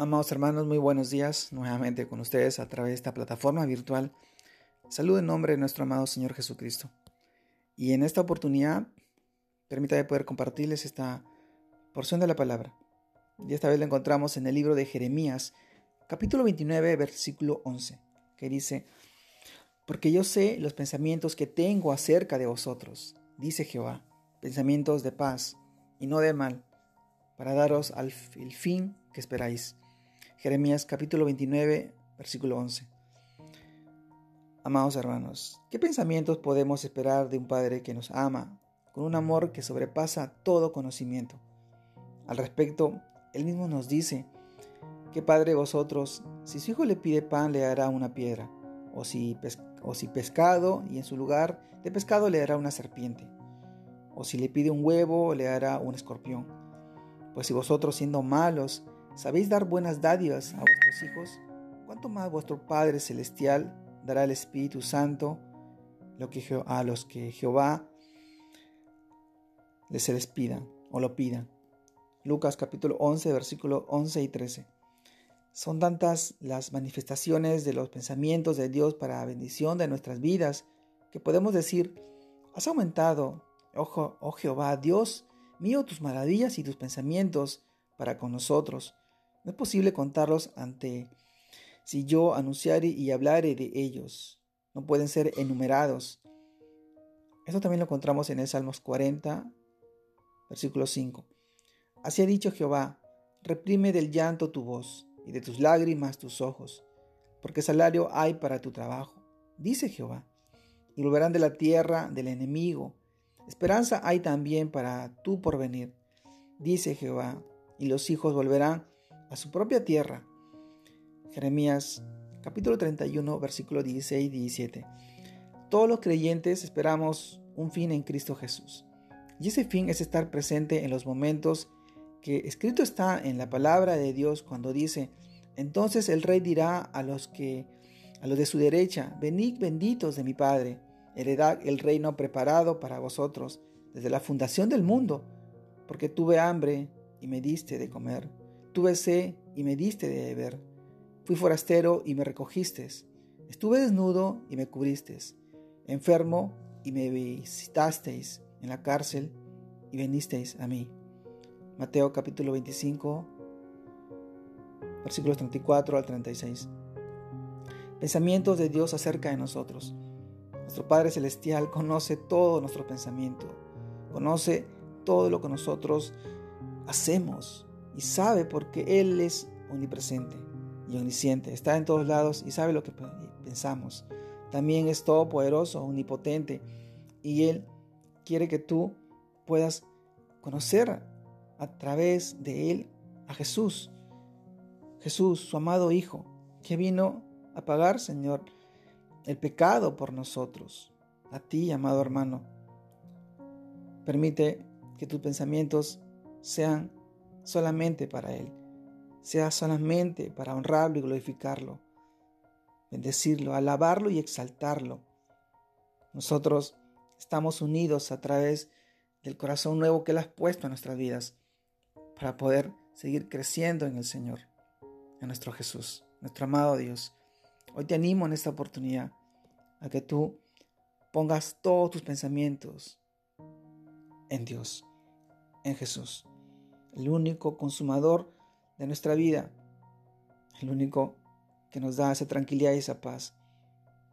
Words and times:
Amados 0.00 0.30
hermanos, 0.30 0.64
muy 0.64 0.78
buenos 0.78 1.10
días 1.10 1.52
nuevamente 1.52 2.06
con 2.06 2.20
ustedes 2.20 2.60
a 2.60 2.68
través 2.68 2.90
de 2.90 2.94
esta 2.94 3.12
plataforma 3.12 3.66
virtual. 3.66 4.12
Saludo 4.88 5.18
en 5.18 5.26
nombre 5.26 5.54
de 5.54 5.58
nuestro 5.58 5.82
amado 5.82 6.06
Señor 6.06 6.34
Jesucristo. 6.34 6.88
Y 7.74 7.94
en 7.94 8.04
esta 8.04 8.20
oportunidad, 8.20 8.86
permítame 9.66 10.04
poder 10.04 10.24
compartirles 10.24 10.84
esta 10.84 11.24
porción 11.92 12.20
de 12.20 12.28
la 12.28 12.36
palabra. 12.36 12.72
Y 13.48 13.54
esta 13.54 13.68
vez 13.68 13.80
la 13.80 13.86
encontramos 13.86 14.36
en 14.36 14.46
el 14.46 14.54
libro 14.54 14.76
de 14.76 14.86
Jeremías, 14.86 15.52
capítulo 16.08 16.44
29, 16.44 16.94
versículo 16.94 17.60
11, 17.64 17.98
que 18.36 18.48
dice, 18.48 18.86
Porque 19.84 20.12
yo 20.12 20.22
sé 20.22 20.58
los 20.60 20.74
pensamientos 20.74 21.34
que 21.34 21.48
tengo 21.48 21.90
acerca 21.90 22.38
de 22.38 22.46
vosotros, 22.46 23.16
dice 23.36 23.64
Jehová, 23.64 24.04
pensamientos 24.40 25.02
de 25.02 25.10
paz 25.10 25.56
y 25.98 26.06
no 26.06 26.20
de 26.20 26.34
mal, 26.34 26.64
para 27.36 27.52
daros 27.52 27.90
al, 27.90 28.12
el 28.36 28.52
fin 28.52 28.96
que 29.12 29.18
esperáis. 29.18 29.74
Jeremías 30.38 30.86
capítulo 30.86 31.24
29, 31.24 31.92
versículo 32.16 32.58
11. 32.58 32.86
Amados 34.62 34.94
hermanos, 34.94 35.60
¿qué 35.68 35.80
pensamientos 35.80 36.38
podemos 36.38 36.84
esperar 36.84 37.28
de 37.28 37.38
un 37.38 37.48
Padre 37.48 37.82
que 37.82 37.92
nos 37.92 38.12
ama 38.12 38.56
con 38.92 39.02
un 39.02 39.16
amor 39.16 39.50
que 39.50 39.62
sobrepasa 39.62 40.34
todo 40.44 40.70
conocimiento? 40.72 41.40
Al 42.28 42.36
respecto, 42.36 43.00
Él 43.34 43.46
mismo 43.46 43.66
nos 43.66 43.88
dice, 43.88 44.26
¿qué 45.12 45.22
Padre 45.22 45.56
vosotros, 45.56 46.22
si 46.44 46.60
su 46.60 46.70
hijo 46.70 46.84
le 46.84 46.94
pide 46.94 47.20
pan, 47.20 47.50
le 47.50 47.58
dará 47.58 47.88
una 47.88 48.14
piedra? 48.14 48.48
O 48.94 49.02
si, 49.02 49.36
o 49.82 49.92
si 49.92 50.06
pescado, 50.06 50.84
y 50.88 50.98
en 50.98 51.04
su 51.04 51.16
lugar 51.16 51.68
de 51.82 51.90
pescado 51.90 52.30
le 52.30 52.38
dará 52.38 52.56
una 52.56 52.70
serpiente? 52.70 53.26
O 54.14 54.22
si 54.22 54.38
le 54.38 54.48
pide 54.48 54.70
un 54.70 54.84
huevo, 54.84 55.34
le 55.34 55.46
dará 55.46 55.80
un 55.80 55.96
escorpión? 55.96 56.46
Pues 57.34 57.48
si 57.48 57.52
vosotros 57.52 57.96
siendo 57.96 58.22
malos, 58.22 58.84
¿Sabéis 59.18 59.48
dar 59.48 59.64
buenas 59.64 60.00
dádivas 60.00 60.54
a 60.54 60.58
vuestros 60.58 61.02
hijos? 61.02 61.40
¿Cuánto 61.86 62.08
más 62.08 62.30
vuestro 62.30 62.64
Padre 62.68 63.00
Celestial 63.00 63.74
dará 64.06 64.22
el 64.22 64.30
Espíritu 64.30 64.80
Santo 64.80 65.40
a 66.66 66.84
los 66.84 67.04
que 67.04 67.32
Jehová 67.32 67.90
les 69.90 70.08
les 70.08 70.26
pida 70.28 70.64
o 70.92 71.00
lo 71.00 71.16
pida? 71.16 71.48
Lucas 72.22 72.56
capítulo 72.56 72.96
11, 73.00 73.32
versículo 73.32 73.86
11 73.88 74.22
y 74.22 74.28
13. 74.28 74.66
Son 75.50 75.80
tantas 75.80 76.36
las 76.38 76.72
manifestaciones 76.72 77.64
de 77.64 77.72
los 77.72 77.88
pensamientos 77.88 78.56
de 78.56 78.68
Dios 78.68 78.94
para 78.94 79.24
bendición 79.24 79.78
de 79.78 79.88
nuestras 79.88 80.20
vidas 80.20 80.64
que 81.10 81.18
podemos 81.18 81.52
decir, 81.52 82.00
has 82.54 82.68
aumentado, 82.68 83.44
oh, 83.74 84.16
oh 84.20 84.30
Jehová, 84.30 84.76
Dios 84.76 85.26
mío, 85.58 85.84
tus 85.84 86.00
maravillas 86.00 86.56
y 86.60 86.62
tus 86.62 86.76
pensamientos 86.76 87.64
para 87.96 88.16
con 88.16 88.30
nosotros. 88.30 88.94
No 89.44 89.50
es 89.50 89.56
posible 89.56 89.92
contarlos 89.92 90.50
ante 90.56 91.10
si 91.84 92.04
yo 92.04 92.34
anunciare 92.34 92.88
y 92.88 93.10
hablare 93.10 93.54
de 93.54 93.70
ellos. 93.74 94.40
No 94.74 94.84
pueden 94.84 95.08
ser 95.08 95.32
enumerados. 95.38 96.20
Esto 97.46 97.60
también 97.60 97.80
lo 97.80 97.86
encontramos 97.86 98.28
en 98.28 98.40
el 98.40 98.48
Salmos 98.48 98.80
40, 98.80 99.50
versículo 100.50 100.86
5. 100.86 101.24
Así 102.02 102.22
ha 102.22 102.26
dicho 102.26 102.52
Jehová, 102.52 103.00
reprime 103.42 103.92
del 103.92 104.10
llanto 104.10 104.50
tu 104.50 104.62
voz 104.62 105.08
y 105.26 105.32
de 105.32 105.40
tus 105.40 105.60
lágrimas 105.60 106.18
tus 106.18 106.40
ojos, 106.40 106.84
porque 107.40 107.62
salario 107.62 108.08
hay 108.12 108.34
para 108.34 108.60
tu 108.60 108.70
trabajo, 108.70 109.24
dice 109.56 109.88
Jehová, 109.88 110.26
y 110.94 111.02
volverán 111.02 111.32
de 111.32 111.38
la 111.38 111.54
tierra 111.54 112.08
del 112.08 112.28
enemigo. 112.28 112.94
Esperanza 113.46 114.00
hay 114.04 114.20
también 114.20 114.70
para 114.70 115.14
tu 115.22 115.40
porvenir, 115.40 115.94
dice 116.58 116.94
Jehová, 116.94 117.42
y 117.78 117.86
los 117.86 118.10
hijos 118.10 118.34
volverán 118.34 118.86
a 119.30 119.36
su 119.36 119.50
propia 119.50 119.84
tierra. 119.84 120.24
Jeremías 121.32 122.02
capítulo 122.42 122.78
31 122.78 123.38
versículo 123.38 123.82
16 123.82 124.26
y 124.26 124.28
17. 124.28 124.86
Todos 125.70 125.88
los 125.88 126.00
creyentes 126.00 126.64
esperamos 126.64 127.40
un 127.56 127.70
fin 127.70 127.92
en 127.92 128.02
Cristo 128.02 128.34
Jesús. 128.34 128.86
Y 129.40 129.48
ese 129.48 129.64
fin 129.64 129.88
es 129.88 130.00
estar 130.00 130.30
presente 130.30 130.84
en 130.84 130.90
los 130.90 131.06
momentos 131.06 131.68
que 132.22 132.38
escrito 132.38 132.82
está 132.82 133.20
en 133.20 133.38
la 133.38 133.50
palabra 133.50 133.96
de 133.96 134.12
Dios 134.12 134.42
cuando 134.42 134.72
dice, 134.72 135.10
entonces 135.56 136.08
el 136.08 136.22
rey 136.22 136.40
dirá 136.40 136.80
a 136.80 137.02
los 137.02 137.28
que 137.28 137.66
a 138.20 138.26
los 138.26 138.36
de 138.36 138.46
su 138.46 138.58
derecha, 138.58 139.16
venid 139.20 139.58
benditos 139.58 140.16
de 140.16 140.24
mi 140.24 140.34
Padre, 140.34 140.80
heredad 141.14 141.60
el 141.64 141.78
reino 141.78 142.16
preparado 142.16 142.80
para 142.80 142.98
vosotros 142.98 143.60
desde 143.94 144.10
la 144.10 144.18
fundación 144.18 144.68
del 144.68 144.82
mundo, 144.82 145.24
porque 145.86 146.08
tuve 146.08 146.40
hambre 146.40 146.88
y 147.20 147.28
me 147.28 147.40
diste 147.40 147.78
de 147.78 147.88
comer 147.88 148.28
Tuve 148.72 148.94
sed 148.94 149.34
y 149.54 149.64
me 149.64 149.76
diste 149.76 150.08
de 150.08 150.34
beber. 150.34 150.60
Fui 151.24 151.36
forastero 151.36 152.02
y 152.04 152.14
me 152.14 152.24
recogiste. 152.24 152.86
Estuve 153.48 153.80
desnudo 153.80 154.42
y 154.48 154.56
me 154.56 154.66
cubriste. 154.66 155.18
Enfermo 155.86 156.54
y 156.84 156.92
me 156.92 157.10
visitasteis 157.10 158.42
en 158.62 158.68
la 158.68 158.82
cárcel 158.82 159.32
y 159.90 159.96
venisteis 159.96 160.58
a 160.60 160.66
mí. 160.66 160.90
Mateo 161.78 162.12
capítulo 162.12 162.52
25, 162.52 163.26
versículos 165.04 165.36
34 165.36 165.96
al 165.96 166.04
36. 166.04 166.68
Pensamientos 168.00 168.58
de 168.58 168.68
Dios 168.68 168.94
acerca 168.94 169.30
de 169.30 169.36
nosotros. 169.36 169.94
Nuestro 170.52 170.88
Padre 170.88 171.10
Celestial 171.10 171.70
conoce 171.70 172.16
todo 172.16 172.60
nuestro 172.60 172.86
pensamiento, 172.86 173.46
conoce 174.12 174.66
todo 175.04 175.30
lo 175.30 175.40
que 175.40 175.48
nosotros 175.48 176.12
hacemos, 176.86 177.67
y 177.98 178.00
sabe 178.00 178.44
porque 178.44 179.00
Él 179.00 179.20
es 179.20 179.48
omnipresente 179.72 180.36
y 180.88 180.96
omnisciente, 180.96 181.52
está 181.52 181.76
en 181.76 181.84
todos 181.84 182.06
lados 182.06 182.44
y 182.46 182.52
sabe 182.52 182.72
lo 182.72 182.84
que 182.84 182.92
pensamos. 183.44 184.04
También 184.52 184.86
es 184.86 185.02
todopoderoso, 185.02 185.82
omnipotente 185.82 186.62
y 187.24 187.48
Él 187.48 187.64
quiere 188.24 188.46
que 188.46 188.60
tú 188.60 188.94
puedas 189.46 189.82
conocer 190.40 191.02
a 191.58 191.66
través 191.76 192.40
de 192.40 192.70
Él 192.70 192.86
a 193.26 193.34
Jesús. 193.34 193.90
Jesús, 195.00 195.40
su 195.40 195.56
amado 195.56 195.90
Hijo, 195.90 196.24
que 196.62 196.76
vino 196.76 197.24
a 197.56 197.64
pagar, 197.64 197.98
Señor, 197.98 198.42
el 199.24 199.38
pecado 199.38 199.96
por 199.96 200.12
nosotros. 200.12 200.92
A 201.32 201.40
ti, 201.40 201.72
amado 201.72 202.00
hermano, 202.00 202.42
permite 204.04 204.64
que 204.98 205.08
tus 205.08 205.18
pensamientos 205.18 205.98
sean 206.42 206.92
solamente 207.48 208.06
para 208.06 208.34
Él, 208.36 208.52
sea 209.22 209.50
solamente 209.50 210.30
para 210.30 210.54
honrarlo 210.54 210.98
y 210.98 211.02
glorificarlo, 211.02 211.80
bendecirlo, 212.90 213.54
alabarlo 213.54 214.10
y 214.10 214.18
exaltarlo. 214.18 215.00
Nosotros 216.12 216.76
estamos 217.18 217.62
unidos 217.62 218.12
a 218.12 218.20
través 218.20 218.68
del 219.22 219.38
corazón 219.38 219.78
nuevo 219.78 220.04
que 220.04 220.12
Él 220.12 220.18
ha 220.18 220.30
puesto 220.30 220.66
en 220.66 220.72
nuestras 220.72 220.98
vidas 220.98 221.36
para 222.16 222.36
poder 222.36 222.70
seguir 222.92 223.30
creciendo 223.30 223.86
en 223.86 223.96
el 223.96 224.04
Señor, 224.04 224.40
en 225.20 225.28
nuestro 225.28 225.50
Jesús, 225.50 226.04
nuestro 226.20 226.44
amado 226.44 226.76
Dios. 226.76 227.14
Hoy 227.74 227.86
te 227.86 227.94
animo 227.94 228.26
en 228.26 228.34
esta 228.34 228.50
oportunidad 228.50 229.10
a 229.80 229.88
que 229.88 230.02
tú 230.02 230.38
pongas 231.12 231.56
todos 231.62 231.92
tus 231.92 232.02
pensamientos 232.02 233.00
en 234.28 234.44
Dios, 234.44 234.84
en 235.64 235.76
Jesús 235.76 236.26
el 236.94 237.08
único 237.08 237.56
consumador 237.56 238.32
de 238.78 238.86
nuestra 238.86 239.14
vida, 239.14 239.50
el 240.60 240.70
único 240.70 241.16
que 241.70 241.80
nos 241.80 241.96
da 241.96 242.12
esa 242.12 242.26
tranquilidad 242.26 242.72
y 242.72 242.78
esa 242.78 243.00
paz 243.00 243.34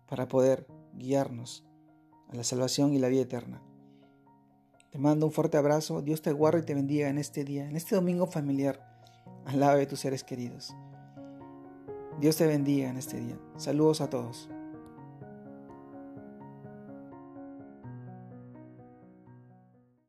para 0.08 0.28
poder 0.28 0.68
guiarnos 0.94 1.66
a 2.30 2.36
la 2.36 2.44
salvación 2.44 2.94
y 2.94 3.00
la 3.00 3.08
vida 3.08 3.22
eterna. 3.22 3.62
Te 4.92 4.98
mando 4.98 5.26
un 5.26 5.32
fuerte 5.32 5.58
abrazo, 5.58 6.02
Dios 6.02 6.22
te 6.22 6.32
guarde 6.32 6.60
y 6.60 6.64
te 6.64 6.74
bendiga 6.74 7.10
en 7.10 7.18
este 7.18 7.44
día, 7.44 7.68
en 7.68 7.76
este 7.76 7.96
domingo 7.96 8.28
familiar, 8.28 8.80
al 9.46 9.60
lado 9.60 9.78
de 9.78 9.86
tus 9.86 10.00
seres 10.00 10.24
queridos. 10.24 10.74
Dios 12.20 12.38
te 12.38 12.48
bendiga 12.48 12.90
en 12.90 12.98
este 12.98 13.20
día. 13.20 13.38
Saludos 13.58 14.00
a 14.00 14.10
todos. 14.10 14.50